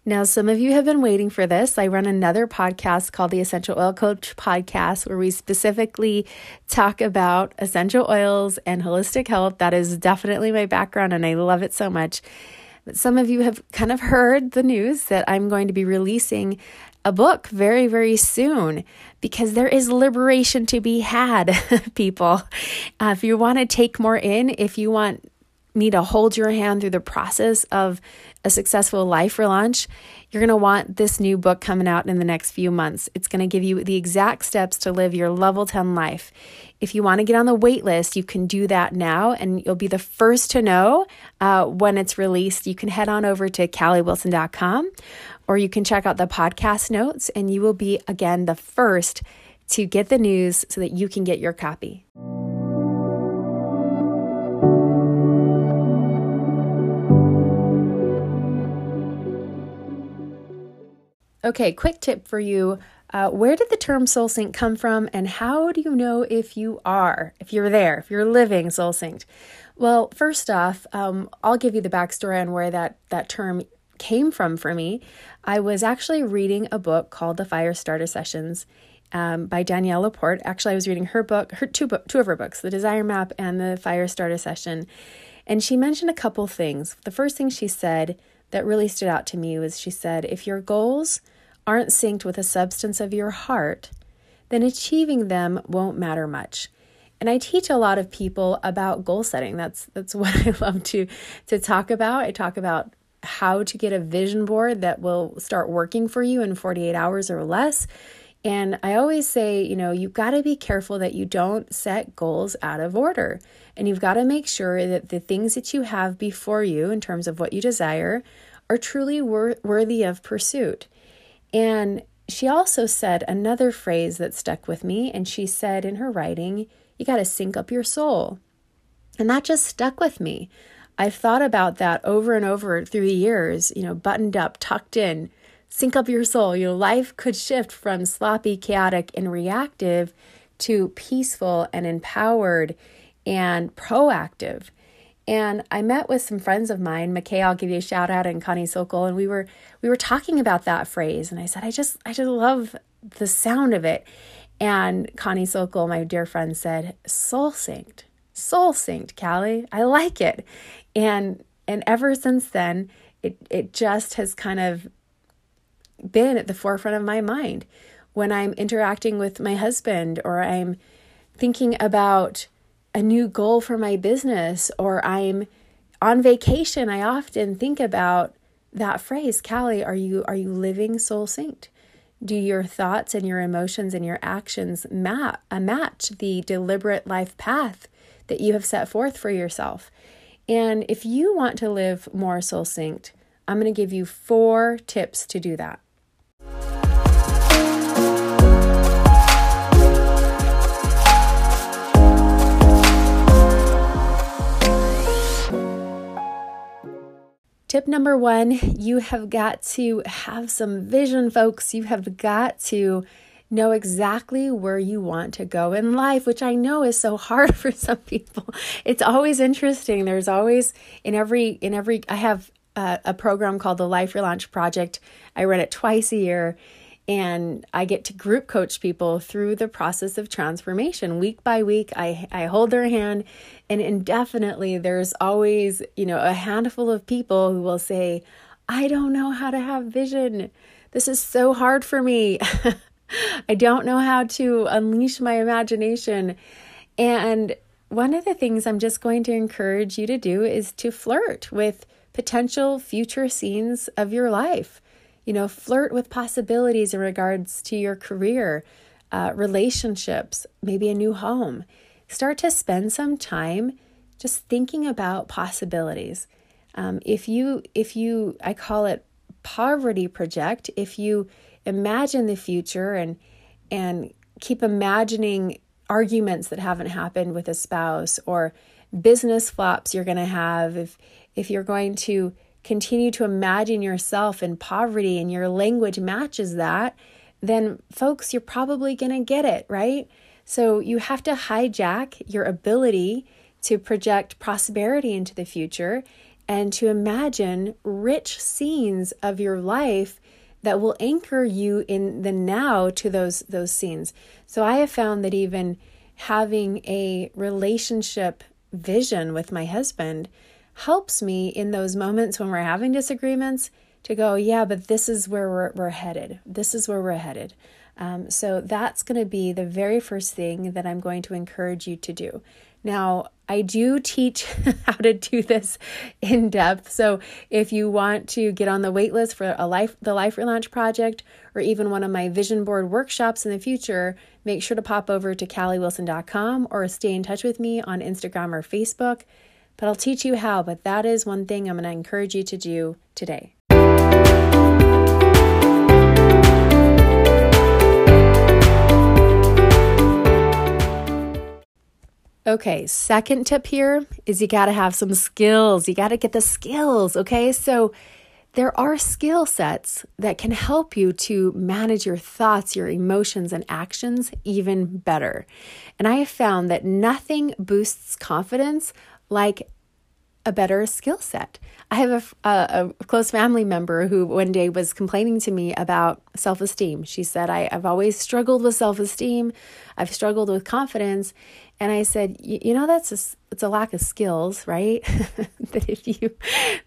Now, 0.06 0.26
some 0.26 0.50
of 0.50 0.60
you 0.60 0.74
have 0.74 0.84
been 0.84 1.02
waiting 1.02 1.30
for 1.30 1.48
this. 1.48 1.78
I 1.78 1.88
run 1.88 2.06
another 2.06 2.46
podcast 2.46 3.14
called 3.14 3.32
the 3.32 3.40
Essential 3.40 3.80
Oil 3.80 3.94
Coach 3.94 4.36
Podcast, 4.36 5.08
where 5.08 5.18
we 5.18 5.32
specifically 5.32 6.26
talk 6.68 7.00
about 7.00 7.54
essential 7.58 8.06
oils 8.10 8.60
and 8.66 8.84
holistic 8.84 9.30
health. 9.30 9.60
That 9.60 9.74
is 9.74 9.98
definitely 9.98 10.52
my 10.52 10.66
background, 10.66 11.14
and 11.14 11.26
I 11.26 11.36
love 11.36 11.64
it 11.64 11.74
so 11.74 11.90
much. 11.90 12.22
But 12.86 12.98
some 12.98 13.18
of 13.18 13.30
you 13.30 13.42
have 13.42 13.64
kind 13.72 13.92
of 13.92 14.02
heard 14.02 14.52
the 14.52 14.64
news 14.64 15.06
that 15.06 15.24
I'm 15.28 15.50
going 15.50 15.68
to 15.68 15.74
be 15.74 15.86
releasing 15.86 16.58
a 17.06 17.12
book 17.12 17.48
very, 17.48 17.88
very 17.88 18.16
soon 18.16 18.84
because 19.22 19.54
there 19.54 19.68
is 19.68 19.90
liberation 19.90 20.66
to 20.68 20.82
be 20.82 21.00
had, 21.00 21.58
people. 21.96 22.42
Uh, 23.00 23.14
if 23.16 23.24
you 23.24 23.38
want 23.38 23.58
to 23.60 23.66
take 23.66 24.00
more 24.00 24.18
in, 24.18 24.54
if 24.58 24.78
you 24.78 24.92
want 24.92 25.30
me 25.76 25.90
to 25.92 26.04
hold 26.04 26.38
your 26.38 26.52
hand 26.52 26.82
through 26.82 26.92
the 26.92 27.00
process 27.00 27.64
of 27.66 28.00
a 28.46 28.50
successful 28.50 29.06
life 29.06 29.38
relaunch, 29.38 29.88
you're 30.30 30.42
going 30.42 30.50
to 30.50 30.56
want 30.56 30.98
this 30.98 31.20
new 31.20 31.38
book 31.38 31.62
coming 31.62 31.88
out 31.88 32.08
in 32.08 32.20
the 32.20 32.26
next 32.26 32.52
few 32.52 32.72
months. 32.72 33.10
It's 33.14 33.28
going 33.28 33.40
to 33.40 33.48
give 33.48 33.64
you 33.64 33.84
the 33.84 33.96
exact 33.96 34.46
steps 34.46 34.78
to 34.80 34.92
live 34.92 35.14
your 35.14 35.30
level 35.30 35.66
10 35.66 35.96
life. 35.96 36.32
If 36.82 36.94
you 36.94 37.04
want 37.04 37.20
to 37.20 37.24
get 37.24 37.36
on 37.36 37.46
the 37.46 37.56
wait 37.56 37.84
list, 37.84 38.16
you 38.16 38.24
can 38.24 38.46
do 38.46 38.68
that 38.68 38.94
now 38.94 39.32
and 39.32 39.64
you'll 39.66 39.76
be 39.76 39.88
the 39.88 40.00
first 40.00 40.52
to 40.52 40.62
know 40.62 41.06
uh, 41.40 41.66
when 41.66 41.98
it's 41.98 42.18
released. 42.18 42.68
You 42.68 42.76
can 42.76 42.90
head 42.90 43.08
on 43.08 43.26
over 43.26 43.48
to 43.50 43.68
kalliwilson.com 43.68 44.92
or 45.48 45.58
you 45.58 45.70
can 45.70 45.84
check 45.84 46.06
out 46.06 46.18
the 46.18 46.28
podcast 46.28 46.92
notes 46.92 47.30
and 47.30 47.50
you 47.52 47.62
will 47.62 47.74
be, 47.74 48.00
again, 48.08 48.46
the 48.46 48.56
first 48.56 49.24
to 49.70 49.86
get 49.86 50.10
the 50.10 50.18
news 50.18 50.66
so 50.70 50.82
that 50.82 50.92
you 50.92 51.08
can 51.08 51.24
get 51.24 51.40
your 51.40 51.54
copy. 51.54 52.06
Okay, 61.46 61.74
quick 61.74 62.00
tip 62.00 62.26
for 62.26 62.40
you. 62.40 62.80
Uh, 63.14 63.30
where 63.30 63.56
did 63.56 63.70
the 63.70 63.76
term 63.76 64.08
soul 64.08 64.30
sync 64.30 64.56
come 64.56 64.78
from, 64.78 65.10
and 65.12 65.28
how 65.28 65.74
do 65.74 65.82
you 65.82 65.94
know 65.94 66.22
if 66.24 66.56
you 66.56 66.80
are, 66.86 67.34
if 67.40 67.52
you're 67.52 67.70
there, 67.70 67.98
if 67.98 68.10
you're 68.10 68.26
living 68.26 68.70
soul 68.70 68.94
synced? 68.94 69.26
Well, 69.76 70.10
first 70.16 70.50
off, 70.50 70.88
um, 70.94 71.30
I'll 71.44 71.58
give 71.58 71.76
you 71.76 71.82
the 71.82 71.90
backstory 71.90 72.40
on 72.40 72.54
where 72.54 72.72
that 72.72 72.98
that 73.10 73.28
term 73.28 73.64
came 73.98 74.32
from 74.32 74.56
for 74.56 74.74
me. 74.74 75.02
I 75.44 75.60
was 75.60 75.84
actually 75.84 76.24
reading 76.24 76.68
a 76.72 76.80
book 76.80 77.10
called 77.10 77.38
The 77.38 77.46
Fire 77.46 77.74
Starter 77.74 78.08
Sessions 78.08 78.66
um, 79.12 79.48
by 79.48 79.64
Danielle 79.64 80.02
LaPorte. 80.02 80.42
Actually, 80.46 80.72
I 80.72 80.76
was 80.76 80.88
reading 80.88 81.08
her 81.08 81.24
book, 81.24 81.52
her 81.54 81.68
two 81.68 81.88
book, 81.88 82.08
two 82.08 82.20
of 82.20 82.26
her 82.26 82.38
books, 82.38 82.62
The 82.62 82.70
Desire 82.70 83.04
Map 83.04 83.34
and 83.38 83.60
The 83.60 83.78
Fire 83.78 84.08
Starter 84.08 84.38
Session, 84.38 84.88
and 85.46 85.62
she 85.62 85.76
mentioned 85.76 86.10
a 86.10 86.16
couple 86.16 86.48
things. 86.48 86.96
The 87.04 87.12
first 87.12 87.36
thing 87.36 87.50
she 87.50 87.68
said 87.68 88.18
that 88.52 88.66
really 88.66 88.88
stood 88.88 89.10
out 89.10 89.28
to 89.28 89.38
me 89.38 89.60
was 89.60 89.80
she 89.80 89.92
said, 89.92 90.26
if 90.26 90.48
your 90.48 90.62
goals 90.62 91.22
aren't 91.66 91.90
synced 91.90 92.26
with 92.26 92.36
the 92.36 92.44
substance 92.44 93.00
of 93.00 93.14
your 93.14 93.32
heart, 93.32 93.92
then 94.50 94.64
achieving 94.64 95.28
them 95.28 95.62
won't 95.68 95.98
matter 95.98 96.28
much. 96.28 96.70
And 97.20 97.30
I 97.30 97.38
teach 97.38 97.70
a 97.70 97.78
lot 97.78 97.98
of 97.98 98.12
people 98.12 98.60
about 98.64 99.06
goal 99.06 99.24
setting. 99.24 99.56
That's 99.56 99.86
that's 99.94 100.14
what 100.16 100.36
I 100.46 100.52
love 100.60 100.84
to 100.84 101.08
to 101.48 101.60
talk 101.60 101.90
about. 101.90 102.24
I 102.24 102.32
talk 102.32 102.58
about 102.58 102.94
how 103.24 103.64
to 103.64 103.78
get 103.78 103.94
a 103.94 104.00
vision 104.00 104.46
board 104.46 104.82
that 104.82 105.00
will 105.00 105.40
start 105.40 105.70
working 105.70 106.10
for 106.10 106.22
you 106.22 106.42
in 106.42 106.56
48 106.56 106.94
hours 106.94 107.32
or 107.32 107.44
less. 107.44 107.88
And 108.46 108.78
I 108.84 108.96
always 108.96 109.28
say, 109.28 109.64
you 109.64 109.78
know, 109.78 109.92
you've 109.92 110.14
got 110.14 110.32
to 110.32 110.44
be 110.44 110.58
careful 110.58 111.00
that 111.00 111.14
you 111.14 111.26
don't 111.26 111.74
set 111.74 112.16
goals 112.16 112.58
out 112.62 112.82
of 112.82 112.96
order. 112.96 113.40
And 113.78 113.88
you've 113.88 114.02
got 114.02 114.16
to 114.16 114.26
make 114.26 114.48
sure 114.48 114.86
that 114.86 115.10
the 115.10 115.22
things 115.22 115.56
that 115.56 115.74
you 115.74 115.84
have 115.84 116.18
before 116.18 116.64
you, 116.64 116.92
in 116.92 117.00
terms 117.00 117.28
of 117.28 117.40
what 117.40 117.54
you 117.54 117.62
desire, 117.62 118.22
are 118.70 118.78
truly 118.78 119.22
wor- 119.22 119.56
worthy 119.64 120.04
of 120.04 120.22
pursuit. 120.22 120.88
And 121.54 122.02
she 122.28 122.48
also 122.48 122.86
said 122.86 123.24
another 123.28 123.72
phrase 123.72 124.18
that 124.18 124.34
stuck 124.34 124.68
with 124.68 124.84
me, 124.84 125.12
and 125.12 125.28
she 125.28 125.46
said 125.46 125.86
in 125.86 125.98
her 125.98 126.12
writing, 126.12 126.68
You 126.98 127.06
got 127.06 127.18
to 127.18 127.26
sync 127.26 127.56
up 127.56 127.72
your 127.72 127.84
soul. 127.84 128.40
And 129.20 129.30
that 129.30 129.44
just 129.44 129.66
stuck 129.66 130.00
with 130.00 130.20
me. 130.20 130.50
I've 130.98 131.16
thought 131.16 131.42
about 131.42 131.78
that 131.78 132.04
over 132.04 132.34
and 132.34 132.46
over 132.46 132.84
through 132.86 133.08
the 133.08 133.14
years, 133.14 133.72
you 133.76 133.84
know, 133.84 133.96
buttoned 133.96 134.38
up, 134.38 134.58
tucked 134.60 134.98
in, 134.98 135.30
sync 135.70 135.96
up 135.96 136.08
your 136.08 136.24
soul. 136.24 136.56
Your 136.56 136.72
life 136.72 137.16
could 137.18 137.36
shift 137.36 137.72
from 137.72 138.06
sloppy, 138.06 138.58
chaotic, 138.58 139.12
and 139.16 139.32
reactive 139.32 140.14
to 140.60 140.90
peaceful 140.90 141.68
and 141.74 141.86
empowered 141.86 142.76
and 143.26 143.76
proactive. 143.76 144.70
And 145.28 145.64
I 145.72 145.82
met 145.82 146.10
with 146.10 146.22
some 146.22 146.40
friends 146.40 146.70
of 146.70 146.80
mine, 146.80 147.16
McKay, 147.16 147.44
I'll 147.44 147.56
give 147.56 147.70
you 147.70 147.78
a 147.78 147.82
shout 147.82 148.10
out, 148.10 148.26
and 148.26 148.42
Connie 148.42 148.66
Sokol, 148.66 149.06
and 149.06 149.16
we 149.16 149.28
were 149.28 149.48
we 149.82 149.90
were 149.90 149.96
talking 149.96 150.40
about 150.40 150.66
that 150.66 150.88
phrase. 150.88 151.32
And 151.32 151.40
I 151.40 151.46
said, 151.46 151.64
I 151.64 151.72
just 151.72 151.98
I 152.06 152.14
just 152.14 152.30
love 152.30 152.76
the 153.02 153.28
sound 153.28 153.74
of 153.74 153.86
it. 153.86 154.06
And 154.60 155.10
Connie 155.16 155.46
Sokol, 155.46 155.88
my 155.88 156.04
dear 156.04 156.26
friend, 156.26 156.56
said, 156.56 156.96
soul 157.06 157.52
synced. 157.52 158.04
Soul 158.34 158.74
synced, 158.74 159.14
Kalli. 159.14 159.66
I 159.72 159.84
like 159.84 160.20
it. 160.20 160.46
And 160.96 161.44
and 161.68 161.84
ever 161.88 162.16
since 162.16 162.50
then, 162.50 162.90
it 163.22 163.38
it 163.50 163.74
just 163.74 164.16
has 164.16 164.36
kind 164.36 164.60
of 164.60 164.88
been 166.12 166.38
at 166.38 166.48
the 166.48 166.54
forefront 166.54 166.98
of 166.98 167.04
my 167.04 167.22
mind 167.22 167.66
when 168.12 168.32
I'm 168.32 168.54
interacting 168.54 169.18
with 169.18 169.40
my 169.40 169.56
husband 169.56 170.20
or 170.26 170.42
I'm 170.42 170.76
thinking 171.36 171.76
about 171.80 172.48
a 172.94 173.02
new 173.02 173.28
goal 173.28 173.62
for 173.62 173.78
my 173.78 173.96
business 173.96 174.72
or 174.78 175.04
I'm 175.06 175.48
on 176.02 176.22
vacation, 176.22 176.90
I 176.90 177.02
often 177.02 177.56
think 177.56 177.80
about 177.80 178.36
that 178.72 179.02
phrase, 179.02 179.42
Kalli, 179.42 179.86
are 179.86 179.96
you 179.96 180.24
are 180.28 180.36
you 180.36 180.52
living 180.52 181.00
soul 181.00 181.28
synced? 181.28 181.68
Do 182.24 182.36
your 182.36 182.64
thoughts 182.64 183.14
and 183.14 183.28
your 183.28 183.42
emotions 183.42 183.94
and 183.94 184.06
your 184.06 184.20
actions 184.22 184.86
map, 184.90 185.44
uh, 185.52 185.60
match 185.60 186.10
the 186.20 186.42
deliberate 186.42 187.06
life 187.06 187.36
path 187.38 187.88
that 188.28 188.40
you 188.40 188.54
have 188.54 188.66
set 188.66 188.88
forth 188.88 189.18
for 189.18 189.30
yourself? 189.30 189.92
And 190.48 190.86
if 190.90 191.06
you 191.06 191.36
want 191.36 191.58
to 191.60 191.70
live 191.70 192.08
more 192.14 192.42
soul 192.42 192.66
synced, 192.66 193.12
I'm 193.48 193.60
going 193.60 193.74
to 193.74 193.82
give 193.82 193.94
you 193.94 194.06
four 194.06 194.78
tips 194.88 195.26
to 195.28 195.40
do 195.40 195.56
that. 195.58 195.80
Tip 207.74 207.88
number 207.88 208.16
one 208.16 208.52
you 208.52 209.00
have 209.00 209.32
got 209.32 209.64
to 209.64 210.04
have 210.06 210.52
some 210.52 210.86
vision, 210.86 211.32
folks. 211.32 211.74
You 211.74 211.82
have 211.82 212.18
got 212.18 212.60
to 212.66 213.04
know 213.50 213.72
exactly 213.72 214.52
where 214.52 214.78
you 214.78 215.02
want 215.02 215.34
to 215.34 215.46
go 215.46 215.74
in 215.74 215.94
life, 215.94 216.28
which 216.28 216.44
I 216.44 216.54
know 216.54 216.84
is 216.84 217.00
so 217.00 217.18
hard 217.30 217.56
for 217.56 217.72
some 217.72 217.98
people. 217.98 218.46
It's 218.86 219.02
always 219.02 219.40
interesting. 219.40 220.06
There's 220.06 220.28
always 220.28 220.76
in 221.04 221.16
every 221.16 221.48
in 221.62 221.74
every 221.74 222.04
I 222.08 222.18
have 222.18 222.52
a, 222.76 223.00
a 223.06 223.14
program 223.16 223.58
called 223.58 223.80
the 223.80 223.88
Life 223.88 224.14
Relaunch 224.14 224.52
Project. 224.52 225.00
I 225.36 225.46
run 225.46 225.60
it 225.60 225.72
twice 225.72 226.12
a 226.12 226.18
year 226.18 226.56
and 227.08 227.66
I 227.74 227.86
get 227.86 228.06
to 228.06 228.14
group 228.14 228.48
coach 228.48 228.80
people 228.80 229.20
through 229.20 229.58
the 229.58 229.68
process 229.68 230.18
of 230.18 230.30
transformation 230.30 231.20
week 231.20 231.44
by 231.44 231.62
week. 231.62 231.92
I, 231.96 232.28
I 232.32 232.46
hold 232.46 232.72
their 232.72 232.88
hand, 232.88 233.26
and 233.70 233.82
indefinitely, 233.82 234.78
there's 234.78 235.14
always, 235.20 235.82
you 235.98 236.06
know, 236.06 236.20
a 236.20 236.34
handful 236.34 236.90
of 236.90 237.06
people 237.06 237.52
who 237.52 237.62
will 237.62 237.80
say, 237.80 238.24
I 238.70 238.88
don't 238.88 239.12
know 239.12 239.32
how 239.32 239.52
to 239.52 239.60
have 239.60 239.86
vision. 239.86 240.50
This 240.92 241.08
is 241.08 241.20
so 241.20 241.54
hard 241.54 241.84
for 241.84 242.02
me. 242.02 242.40
I 243.50 243.56
don't 243.56 243.86
know 243.86 244.00
how 244.00 244.24
to 244.24 244.66
unleash 244.66 245.20
my 245.20 245.34
imagination. 245.34 246.36
And 246.98 247.56
one 247.90 248.14
of 248.14 248.26
the 248.26 248.34
things 248.34 248.66
I'm 248.66 248.80
just 248.80 249.02
going 249.02 249.24
to 249.26 249.34
encourage 249.34 249.98
you 249.98 250.08
to 250.08 250.18
do 250.18 250.44
is 250.44 250.72
to 250.74 250.92
flirt 250.92 251.52
with 251.52 251.86
potential 252.14 252.80
future 252.80 253.28
scenes 253.28 253.88
of 253.98 254.14
your 254.14 254.30
life. 254.30 254.82
You 255.26 255.34
know, 255.34 255.48
flirt 255.48 255.94
with 255.94 256.10
possibilities 256.10 256.94
in 256.94 257.00
regards 257.00 257.62
to 257.64 257.76
your 257.76 257.96
career, 257.96 258.64
uh, 259.12 259.32
relationships, 259.36 260.46
maybe 260.62 260.90
a 260.90 260.94
new 260.94 261.14
home. 261.14 261.64
Start 262.08 262.38
to 262.40 262.52
spend 262.52 262.92
some 262.92 263.18
time 263.18 263.78
just 264.20 264.48
thinking 264.50 264.86
about 264.86 265.28
possibilities. 265.28 266.28
Um, 266.76 267.00
if 267.06 267.28
you, 267.28 267.64
if 267.74 267.96
you, 267.96 268.38
I 268.44 268.54
call 268.54 268.86
it 268.86 269.06
poverty 269.44 270.08
project. 270.08 270.70
If 270.76 270.98
you 270.98 271.28
imagine 271.66 272.26
the 272.26 272.36
future 272.36 272.96
and 272.96 273.18
and 273.72 274.14
keep 274.40 274.64
imagining 274.64 275.60
arguments 275.90 276.48
that 276.50 276.60
haven't 276.60 276.88
happened 276.88 277.34
with 277.34 277.48
a 277.48 277.54
spouse 277.54 278.20
or 278.26 278.54
business 279.02 279.50
flops 279.50 279.94
you're 279.94 280.04
going 280.04 280.18
to 280.18 280.26
have 280.26 280.78
if 280.78 280.98
if 281.36 281.50
you're 281.50 281.64
going 281.64 281.96
to 281.96 282.34
continue 282.64 283.12
to 283.12 283.24
imagine 283.24 283.82
yourself 283.82 284.42
in 284.42 284.58
poverty 284.58 285.20
and 285.20 285.32
your 285.32 285.50
language 285.50 286.00
matches 286.00 286.56
that, 286.56 286.96
then 287.42 287.82
folks, 287.92 288.34
you're 288.34 288.42
probably 288.42 288.96
going 288.96 289.12
to 289.12 289.20
get 289.20 289.46
it, 289.46 289.66
right? 289.70 290.08
So 290.46 290.80
you 290.80 291.00
have 291.00 291.24
to 291.24 291.34
hijack 291.34 292.22
your 292.28 292.44
ability 292.46 293.26
to 293.64 293.78
project 293.78 294.40
prosperity 294.40 295.14
into 295.14 295.34
the 295.36 295.46
future 295.46 296.04
and 296.48 296.74
to 296.74 296.88
imagine 296.88 297.76
rich 297.84 298.42
scenes 298.42 299.12
of 299.24 299.40
your 299.40 299.60
life 299.60 300.20
that 300.62 300.80
will 300.80 300.96
anchor 301.00 301.44
you 301.44 301.84
in 301.88 302.22
the 302.22 302.32
now 302.32 302.90
to 302.90 303.10
those 303.10 303.40
those 303.50 303.72
scenes. 303.72 304.14
So 304.48 304.64
I 304.64 304.78
have 304.78 304.92
found 304.92 305.24
that 305.24 305.34
even 305.34 305.78
having 306.16 306.78
a 306.86 307.32
relationship 307.36 308.44
vision 308.72 309.34
with 309.34 309.52
my 309.52 309.66
husband 309.66 310.30
helps 310.74 311.22
me 311.22 311.50
in 311.50 311.72
those 311.72 311.96
moments 311.96 312.40
when 312.40 312.50
we're 312.50 312.60
having 312.60 312.92
disagreements 312.92 313.72
to 314.04 314.16
go, 314.16 314.36
yeah, 314.36 314.66
but 314.66 314.88
this 314.88 315.08
is 315.08 315.30
where 315.30 315.50
we're, 315.50 315.72
we're 315.74 315.90
headed. 315.90 316.40
This 316.46 316.76
is 316.76 316.88
where 316.88 317.02
we're 317.02 317.14
headed. 317.14 317.54
Um, 317.98 318.30
so 318.30 318.60
that's 318.60 319.04
going 319.04 319.20
to 319.20 319.26
be 319.26 319.54
the 319.54 319.66
very 319.66 320.00
first 320.00 320.34
thing 320.34 320.72
that 320.72 320.86
I'm 320.86 321.00
going 321.00 321.22
to 321.24 321.34
encourage 321.34 321.88
you 321.88 321.96
to 321.98 322.14
do. 322.14 322.42
Now, 322.84 323.28
I 323.48 323.62
do 323.62 324.00
teach 324.00 324.46
how 324.86 324.94
to 324.94 325.14
do 325.14 325.42
this 325.42 325.78
in 326.22 326.50
depth. 326.50 326.92
So 326.92 327.20
if 327.50 327.72
you 327.72 327.90
want 327.90 328.28
to 328.30 328.52
get 328.52 328.68
on 328.68 328.82
the 328.82 328.92
wait 328.92 329.14
list 329.14 329.36
for 329.36 329.56
a 329.58 329.68
life 329.68 329.96
the 330.02 330.14
Life 330.14 330.36
Relaunch 330.38 330.72
project 330.72 331.24
or 331.56 331.62
even 331.62 331.90
one 331.90 332.04
of 332.04 332.12
my 332.12 332.30
vision 332.30 332.64
board 332.64 332.90
workshops 332.90 333.46
in 333.46 333.52
the 333.52 333.60
future, 333.60 334.16
make 334.44 334.64
sure 334.64 334.76
to 334.76 334.82
pop 334.82 335.10
over 335.10 335.36
to 335.36 335.46
kalliwilson.com 335.46 336.68
or 336.72 336.88
stay 336.88 337.14
in 337.14 337.24
touch 337.24 337.44
with 337.44 337.60
me 337.60 337.82
on 337.82 338.00
Instagram 338.00 338.54
or 338.54 338.62
Facebook. 338.62 339.22
But 339.78 339.88
I'll 339.88 339.96
teach 339.96 340.24
you 340.24 340.36
how, 340.36 340.64
but 340.64 340.84
that 340.84 341.06
is 341.06 341.26
one 341.26 341.46
thing 341.46 341.70
I'm 341.70 341.78
going 341.78 341.84
to 341.84 341.90
encourage 341.90 342.36
you 342.36 342.44
to 342.44 342.58
do 342.58 342.96
today. 343.16 343.54
Okay, 352.46 352.86
second 352.88 353.48
tip 353.48 353.68
here 353.68 354.06
is 354.26 354.42
you 354.42 354.48
got 354.48 354.66
to 354.66 354.74
have 354.74 354.94
some 354.94 355.14
skills. 355.14 355.88
You 355.88 355.96
got 355.96 356.10
to 356.10 356.18
get 356.18 356.34
the 356.34 356.42
skills, 356.42 357.16
okay? 357.16 357.54
So 357.54 357.94
there 358.56 358.78
are 358.78 358.98
skill 358.98 359.46
sets 359.46 360.06
that 360.20 360.38
can 360.38 360.52
help 360.52 360.96
you 360.96 361.14
to 361.14 361.52
manage 361.54 362.06
your 362.06 362.18
thoughts, 362.18 362.76
your 362.76 362.88
emotions, 362.90 363.54
and 363.54 363.66
actions 363.70 364.30
even 364.44 364.98
better. 364.98 365.48
And 365.98 366.08
I 366.08 366.16
have 366.16 366.30
found 366.30 366.70
that 366.70 366.86
nothing 366.86 367.56
boosts 367.58 368.16
confidence 368.16 368.94
like 369.30 369.70
a 370.46 370.52
better 370.52 370.86
skill 370.86 371.20
set. 371.20 371.58
I 371.90 371.96
have 371.96 372.36
a, 372.44 372.50
a, 372.50 372.94
a, 373.00 373.04
close 373.06 373.32
family 373.32 373.64
member 373.64 374.08
who 374.08 374.26
one 374.26 374.52
day 374.52 374.68
was 374.68 374.92
complaining 374.92 375.40
to 375.42 375.52
me 375.52 375.74
about 375.76 376.22
self 376.36 376.60
esteem. 376.60 377.04
She 377.04 377.24
said, 377.24 377.50
I, 377.50 377.70
I've 377.72 377.86
always 377.86 378.18
struggled 378.18 378.64
with 378.64 378.76
self 378.76 379.00
esteem, 379.00 379.54
I've 379.98 380.14
struggled 380.14 380.50
with 380.50 380.66
confidence. 380.66 381.34
And 381.80 381.92
I 381.92 382.04
said, 382.04 382.38
you 382.40 382.74
know, 382.74 382.88
that's 382.88 383.12
a, 383.12 383.38
it's 383.52 383.64
a 383.64 383.70
lack 383.70 383.94
of 383.94 384.02
skills, 384.02 384.68
right? 384.68 385.04
that 385.72 385.90
if 385.90 386.08
you 386.08 386.36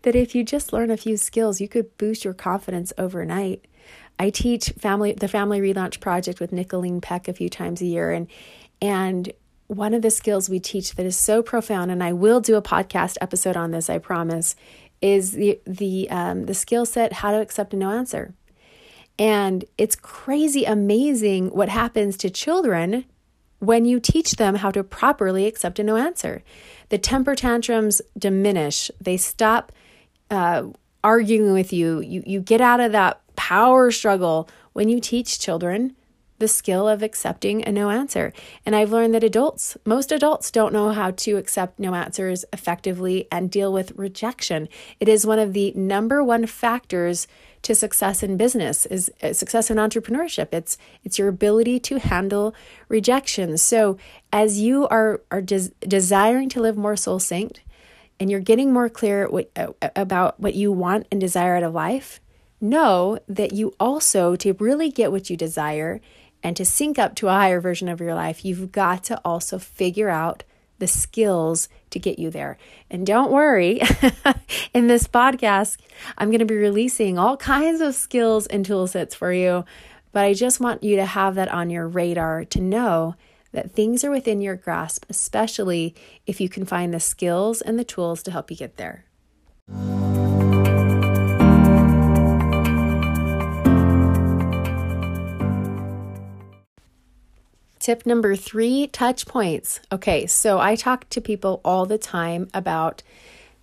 that 0.03 0.15
if 0.15 0.35
you 0.35 0.45
just 0.45 0.73
learn 0.73 0.91
a 0.91 0.97
few 0.97 1.17
skills, 1.17 1.61
you 1.61 1.69
could 1.69 1.97
boost 1.99 2.25
your 2.25 2.35
confidence 2.35 2.93
overnight. 2.99 3.65
I 4.19 4.31
teach 4.31 4.71
family 4.71 5.13
the 5.13 5.29
Family 5.29 5.61
Relaunch 5.61 6.01
Project 6.01 6.41
with 6.41 6.51
Nicolene 6.51 7.01
Peck 7.01 7.29
a 7.29 7.35
few 7.35 7.49
times 7.49 7.81
a 7.81 7.87
year, 7.87 8.11
and 8.11 8.27
and 8.81 9.33
one 9.67 9.95
of 9.95 10.03
the 10.03 10.11
skills 10.11 10.49
we 10.49 10.61
teach 10.61 10.95
that 10.95 11.07
is 11.07 11.17
so 11.17 11.43
profound, 11.43 11.91
and 11.91 12.03
I 12.03 12.13
will 12.13 12.41
do 12.41 12.57
a 12.57 12.63
podcast 12.63 13.17
episode 13.21 13.57
on 13.57 13.71
this, 13.71 13.91
I 13.91 13.99
promise, 13.99 14.57
is 15.03 15.33
the 15.33 15.61
the 15.67 16.09
um, 16.11 16.47
the 16.47 16.55
skill 16.55 16.87
set 16.87 17.15
how 17.15 17.31
to 17.31 17.41
accept 17.41 17.75
a 17.75 17.77
no 17.77 17.91
answer. 17.91 18.35
And 19.19 19.65
it's 19.79 19.97
crazy 19.97 20.65
amazing 20.65 21.49
what 21.49 21.69
happens 21.69 22.17
to 22.19 22.31
children 22.31 23.07
when 23.59 23.87
you 23.87 23.99
teach 23.99 24.33
them 24.33 24.57
how 24.57 24.71
to 24.71 24.85
properly 24.85 25.47
accept 25.47 25.79
a 25.79 25.83
no 25.83 25.97
answer. 25.97 26.43
The 26.91 26.99
temper 26.99 27.35
tantrums 27.35 28.03
diminish. 28.19 28.91
They 29.01 29.17
stop 29.17 29.73
uh, 30.31 30.65
arguing 31.03 31.53
with 31.53 31.73
you. 31.73 32.01
You 32.01 32.23
you 32.27 32.41
get 32.41 32.61
out 32.61 32.81
of 32.81 32.93
that 32.93 33.21
power 33.37 33.91
struggle 33.91 34.49
when 34.73 34.89
you 34.89 35.01
teach 35.01 35.39
children 35.39 35.97
the 36.39 36.49
skill 36.49 36.89
of 36.89 37.03
accepting 37.03 37.67
a 37.67 37.73
no 37.73 37.91
answer. 37.91 38.33
And 38.65 38.77
I've 38.77 38.93
learned 38.93 39.15
that 39.15 39.25
adults, 39.25 39.77
most 39.85 40.13
adults 40.13 40.51
don't 40.51 40.73
know 40.73 40.91
how 40.91 41.11
to 41.13 41.37
accept 41.37 41.79
no 41.79 41.95
answers 41.95 42.45
effectively 42.53 43.27
and 43.33 43.51
deal 43.51 43.73
with 43.73 43.93
rejection. 43.97 44.69
It 45.01 45.09
is 45.09 45.27
one 45.27 45.39
of 45.39 45.53
the 45.53 45.73
number 45.75 46.23
one 46.23 46.47
factors 46.47 47.27
to 47.63 47.75
success 47.75 48.23
in 48.23 48.37
business 48.37 48.87
is 48.87 49.11
uh, 49.23 49.33
success 49.33 49.71
in 49.71 49.77
entrepreneurship. 49.77 50.49
It's 50.53 50.79
it's 51.03 51.19
your 51.19 51.27
ability 51.27 51.81
to 51.81 51.99
handle 51.99 52.55
rejection. 52.89 53.59
So 53.59 53.99
as 54.33 54.61
you 54.61 54.87
are 54.87 55.21
are 55.33 55.43
des- 55.43 55.73
desiring 55.81 56.49
to 56.51 56.61
live 56.61 56.77
more 56.77 56.95
soul 56.95 57.19
synced 57.19 57.59
and 58.21 58.31
you're 58.31 58.41
getting 58.41 58.73
more 58.73 58.89
clear 58.89 59.29
what, 59.29 59.51
uh, 59.57 59.73
about 59.97 60.39
what 60.39 60.55
you 60.55 60.71
want 60.71 61.09
and 61.11 61.21
desire 61.21 61.57
out 61.57 61.65
of 61.65 61.75
life, 61.75 62.21
know 62.61 63.19
that 63.29 63.53
you 63.53 63.75
also 63.79 64.37
to 64.37 64.53
really 64.55 64.91
get 64.91 65.13
what 65.13 65.29
you 65.29 65.37
desire 65.37 66.01
and 66.47 66.57
to 66.57 66.65
sync 66.65 66.97
up 66.97 67.17
to 67.17 67.27
a 67.27 67.33
higher 67.33 67.61
version 67.61 67.89
of 67.89 67.99
your 67.99 68.15
life, 68.15 68.45
you've 68.45 68.71
got 68.71 69.03
to 69.03 69.21
also 69.25 69.59
figure 69.59 70.09
out 70.09 70.45
the 70.79 70.87
skills 70.87 71.69
to 71.91 71.99
get 71.99 72.21
you 72.21 72.31
there. 72.31 72.57
And 72.89 73.05
don't 73.05 73.33
worry, 73.33 73.81
in 74.73 74.87
this 74.87 75.09
podcast, 75.09 75.77
I'm 76.17 76.29
going 76.29 76.39
to 76.39 76.45
be 76.45 76.55
releasing 76.55 77.19
all 77.19 77.37
kinds 77.37 77.81
of 77.81 77.97
skills 77.97 78.47
and 78.47 78.65
tool 78.65 78.87
sets 78.87 79.13
for 79.13 79.33
you. 79.33 79.65
But 80.13 80.23
I 80.23 80.35
just 80.35 80.61
want 80.61 80.85
you 80.85 80.95
to 80.95 81.05
have 81.05 81.35
that 81.35 81.49
on 81.49 81.69
your 81.69 81.89
radar 81.89 82.45
to 82.45 82.61
know 82.61 83.17
that 83.51 83.73
things 83.73 84.05
are 84.05 84.13
within 84.13 84.41
your 84.41 84.55
grasp, 84.55 85.05
especially 85.11 85.97
if 86.29 86.41
you 86.41 86.49
can 86.49 86.65
find 86.65 86.95
the 86.95 87.01
skills 87.01 87.61
and 87.61 87.77
the 87.77 87.83
tools 87.83 88.23
to 88.23 88.31
help 88.31 88.53
you 88.53 88.57
get 88.57 88.77
there. 88.77 89.05
Tip 97.87 98.05
number 98.05 98.35
three 98.35 98.89
touch 98.89 99.29
points. 99.29 99.79
Okay, 99.93 100.27
so 100.27 100.59
I 100.59 100.75
talk 100.75 101.09
to 101.11 101.21
people 101.21 101.61
all 101.65 101.87
the 101.87 101.99
time 101.99 102.49
about 102.53 103.05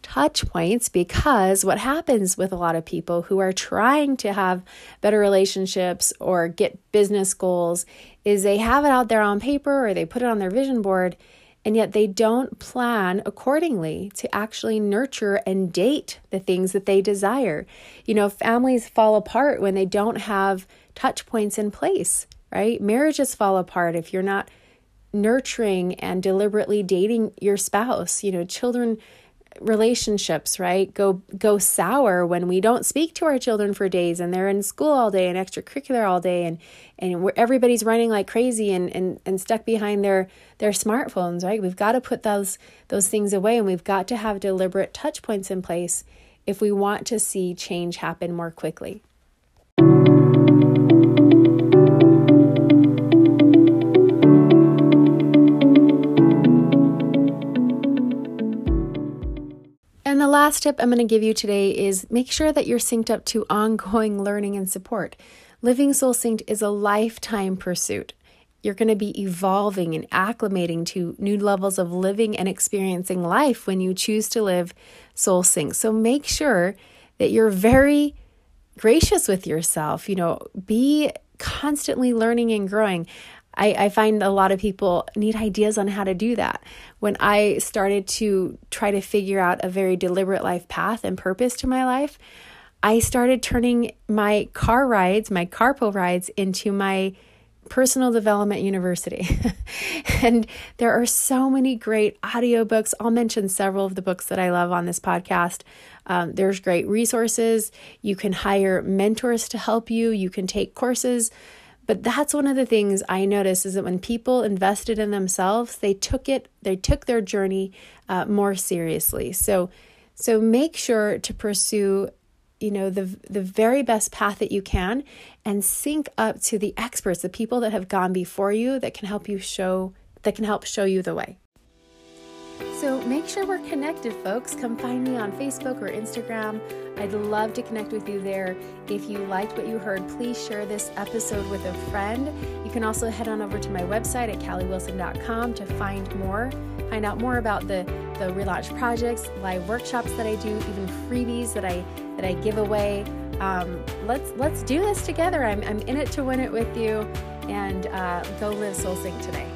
touch 0.02 0.48
points 0.48 0.88
because 0.88 1.66
what 1.66 1.78
happens 1.78 2.38
with 2.38 2.54
a 2.54 2.56
lot 2.56 2.78
of 2.78 2.86
people 2.86 3.24
who 3.24 3.40
are 3.40 3.52
trying 3.52 4.16
to 4.16 4.32
have 4.32 4.64
better 5.02 5.20
relationships 5.20 6.14
or 6.22 6.48
get 6.48 6.80
business 6.94 7.34
goals 7.34 7.86
is 8.24 8.44
they 8.44 8.60
have 8.60 8.86
it 8.86 8.92
out 8.92 9.10
there 9.10 9.22
on 9.22 9.42
paper 9.42 9.90
or 9.90 9.94
they 9.94 10.06
put 10.06 10.22
it 10.22 10.30
on 10.30 10.40
their 10.40 10.50
vision 10.50 10.82
board 10.82 11.18
and 11.66 11.76
yet 11.76 11.92
they 11.92 12.08
don't 12.08 12.60
plan 12.60 13.22
accordingly 13.26 14.10
to 14.16 14.34
actually 14.34 14.80
nurture 14.80 15.42
and 15.46 15.74
date 15.74 16.22
the 16.30 16.40
things 16.40 16.72
that 16.72 16.86
they 16.86 17.02
desire. 17.02 17.68
You 18.06 18.14
know, 18.14 18.30
families 18.30 18.88
fall 18.88 19.18
apart 19.18 19.60
when 19.60 19.76
they 19.76 19.86
don't 19.86 20.20
have 20.20 20.66
touch 20.96 21.26
points 21.26 21.58
in 21.58 21.72
place 21.72 22.26
right? 22.54 22.80
Marriages 22.82 23.36
fall 23.36 23.58
apart 23.58 23.96
if 23.96 24.14
you're 24.14 24.22
not 24.22 24.50
nurturing 25.12 25.96
and 25.96 26.22
deliberately 26.22 26.84
dating 26.84 27.32
your 27.40 27.58
spouse. 27.58 28.24
You 28.24 28.32
know, 28.32 28.46
children 28.46 28.98
relationships 29.62 30.60
right 30.60 30.94
go 30.94 31.22
go 31.38 31.58
sour 31.58 32.26
when 32.26 32.48
we 32.48 32.60
don't 32.60 32.86
speak 32.86 33.14
to 33.14 33.26
our 33.26 33.38
children 33.38 33.74
for 33.74 33.88
days 33.88 34.20
and 34.20 34.34
they're 34.34 34.50
in 34.50 34.64
school 34.64 34.92
all 34.92 35.12
day 35.12 35.28
and 35.28 35.38
extracurricular 35.38 36.08
all 36.08 36.20
day 36.20 36.46
and 36.46 36.58
and 36.98 37.32
everybody's 37.36 37.84
running 37.84 38.10
like 38.10 38.28
crazy 38.28 38.72
and, 38.72 38.94
and 38.96 39.20
and 39.26 39.40
stuck 39.40 39.66
behind 39.66 40.04
their 40.04 40.28
their 40.58 40.72
smartphones 40.72 41.44
right 41.44 41.62
we've 41.62 41.76
got 41.76 41.92
to 41.92 42.02
put 42.02 42.24
those 42.24 42.58
those 42.88 43.08
things 43.08 43.34
away 43.34 43.58
and 43.58 43.66
we've 43.66 43.84
got 43.84 44.08
to 44.08 44.18
have 44.18 44.40
deliberate 44.40 44.94
touch 44.94 45.22
points 45.22 45.52
in 45.52 45.62
place 45.62 46.04
if 46.48 46.60
we 46.60 46.72
want 46.72 47.06
to 47.06 47.20
see 47.20 47.54
change 47.54 47.98
happen 47.98 48.34
more 48.34 48.52
quickly 48.52 49.04
last 60.44 60.64
tip 60.64 60.76
I'm 60.78 60.90
going 60.90 60.98
to 60.98 61.06
give 61.06 61.24
you 61.24 61.34
today 61.34 61.72
is 61.72 62.06
make 62.12 62.30
sure 62.30 62.52
that 62.52 62.68
you're 62.68 62.78
synced 62.78 63.10
up 63.10 63.24
to 63.28 63.46
ongoing 63.50 64.22
learning 64.22 64.58
and 64.58 64.70
support. 64.70 65.16
Living 65.62 65.94
Soul 65.94 66.14
Synced 66.14 66.42
is 66.48 66.62
a 66.62 66.68
lifetime 66.68 67.56
pursuit. 67.56 68.12
You're 68.62 68.74
going 68.74 68.90
to 68.90 68.96
be 68.98 69.18
evolving 69.22 69.96
and 69.96 70.04
acclimating 70.10 70.86
to 70.88 71.16
new 71.18 71.38
levels 71.38 71.80
of 71.80 71.94
living 71.94 72.36
and 72.36 72.50
experiencing 72.50 73.24
life 73.24 73.66
when 73.68 73.80
you 73.80 73.94
choose 73.94 74.28
to 74.30 74.44
live 74.44 74.74
soul 75.16 75.44
synced. 75.44 75.76
So 75.76 75.94
make 75.94 76.26
sure 76.26 76.76
that 77.20 77.32
you're 77.32 77.50
very 77.50 78.14
gracious 78.78 79.30
with 79.30 79.48
yourself. 79.48 80.10
You 80.10 80.16
know, 80.16 80.40
be 80.66 81.10
constantly 81.38 82.14
learning 82.14 82.52
and 82.52 82.68
growing. 82.68 83.08
I, 83.56 83.74
I 83.74 83.90
find 83.90 84.24
a 84.24 84.30
lot 84.30 84.52
of 84.52 84.60
people 84.60 85.08
need 85.16 85.36
ideas 85.36 85.78
on 85.78 85.88
how 85.88 86.04
to 86.04 86.14
do 86.14 86.36
that. 86.36 86.64
When 87.00 87.18
I 87.20 87.60
started 87.60 88.08
to 88.08 88.58
try 88.72 88.92
to 88.92 89.02
figure 89.02 89.40
out 89.40 89.64
a 89.64 89.70
very 89.70 89.96
deliberate 89.96 90.44
life 90.44 90.68
path 90.68 91.04
and 91.04 91.18
purpose 91.18 91.56
to 91.58 91.68
my 91.68 91.86
life, 91.86 92.18
I 92.82 93.00
started 93.00 93.42
turning 93.42 93.94
my 94.10 94.50
car 94.54 94.88
rides, 94.88 95.32
my 95.32 95.46
carpool 95.46 95.94
rides, 95.94 96.30
into 96.36 96.72
my 96.72 97.14
personal 97.70 98.12
development 98.12 98.62
university. 98.62 99.26
and 100.22 100.46
there 100.78 100.92
are 100.92 101.06
so 101.06 101.50
many 101.50 101.76
great 101.76 102.20
audiobooks. 102.22 102.94
I'll 103.00 103.10
mention 103.10 103.48
several 103.50 103.86
of 103.86 103.96
the 103.96 104.02
books 104.02 104.28
that 104.28 104.40
I 104.40 104.52
love 104.52 104.72
on 104.72 104.86
this 104.86 105.00
podcast. 105.00 105.62
Um, 106.06 106.34
there's 106.34 106.60
great 106.60 106.88
resources. 106.88 107.72
You 108.02 108.16
can 108.16 108.34
hire 108.34 108.82
mentors 108.82 109.48
to 109.50 109.58
help 109.58 109.90
you, 109.90 110.10
you 110.10 110.30
can 110.30 110.46
take 110.46 110.76
courses. 110.76 111.32
But 111.86 112.04
that's 112.04 112.34
one 112.34 112.48
of 112.48 112.56
the 112.56 112.66
things 112.66 113.04
I 113.10 113.26
noticed 113.26 113.66
is 113.66 113.74
that 113.74 113.84
when 113.84 114.00
people 114.00 114.42
invested 114.42 115.00
in 115.00 115.12
themselves, 115.12 115.78
they 115.78 115.94
took 115.94 116.30
it, 116.30 116.48
they 116.62 116.76
took 116.76 117.06
their 117.06 117.22
journey 117.22 117.74
uh, 118.08 118.26
more 118.26 118.56
seriously. 118.56 119.34
So, 119.34 119.70
so 120.16 120.40
make 120.40 120.78
sure 120.78 121.20
to 121.20 121.34
pursue 121.34 122.10
you 122.60 122.72
know 122.72 122.90
the 122.90 123.18
the 123.30 123.42
very 123.42 123.84
best 123.84 124.14
path 124.14 124.40
that 124.40 124.52
you 124.52 124.62
can 124.62 125.04
and 125.44 125.66
sync 125.66 126.08
up 126.18 126.40
to 126.40 126.58
the 126.58 126.74
experts 126.78 127.22
the 127.22 127.28
people 127.28 127.60
that 127.60 127.74
have 127.74 127.90
gone 127.90 128.14
before 128.14 128.54
you 128.54 128.80
that 128.80 128.94
can 128.94 129.06
help 129.06 129.28
you 129.28 129.38
show 129.38 129.94
that 130.22 130.34
can 130.34 130.46
help 130.46 130.64
show 130.64 130.86
you 130.86 131.02
the 131.02 131.14
way 131.14 131.38
so 132.84 133.00
make 133.04 133.30
sure 133.30 133.46
we're 133.46 133.66
connected 133.70 134.12
folks 134.26 134.56
come 134.56 134.76
find 134.76 135.08
me 135.08 135.16
on 135.16 135.32
facebook 135.32 135.82
or 135.82 135.88
instagram 135.88 136.60
i'd 137.00 137.14
love 137.14 137.54
to 137.54 137.62
connect 137.62 137.94
with 137.94 138.10
you 138.10 138.20
there 138.20 138.58
if 138.90 139.10
you 139.10 139.20
liked 139.20 139.56
what 139.56 139.66
you 139.66 139.80
heard 139.80 140.06
please 140.10 140.46
share 140.46 140.66
this 140.66 140.92
episode 140.98 141.50
with 141.50 141.66
a 141.66 141.74
friend 141.90 142.28
you 142.66 142.70
can 142.74 142.84
also 142.84 143.10
head 143.10 143.30
on 143.30 143.42
over 143.42 143.58
to 143.58 143.70
my 143.70 143.80
website 143.84 144.28
at 144.28 144.38
kalliwilson.com 144.40 145.54
to 145.54 145.66
find 145.78 146.14
more 146.18 146.52
find 146.90 147.06
out 147.06 147.18
more 147.20 147.38
about 147.38 147.66
the 147.70 147.86
the 148.20 148.26
relaunch 148.34 148.78
projects 148.78 149.30
live 149.42 149.66
workshops 149.70 150.12
that 150.18 150.28
i 150.28 150.36
do 150.36 150.50
even 150.50 150.86
freebies 151.08 151.54
that 151.54 151.64
i 151.64 151.82
that 152.16 152.26
I 152.26 152.34
give 152.42 152.58
away. 152.58 153.04
Um, 153.40 153.84
let's 154.06 154.32
let's 154.38 154.64
do 154.64 154.80
this 154.80 155.06
together. 155.06 155.44
I'm, 155.44 155.64
I'm 155.64 155.80
in 155.82 155.98
it 155.98 156.12
to 156.12 156.24
win 156.24 156.40
it 156.40 156.52
with 156.52 156.78
you, 156.78 157.02
and 157.50 157.88
uh, 157.88 158.24
go 158.40 158.50
live 158.50 158.76
Soul 158.76 158.96
Sync 158.96 159.20
today. 159.22 159.53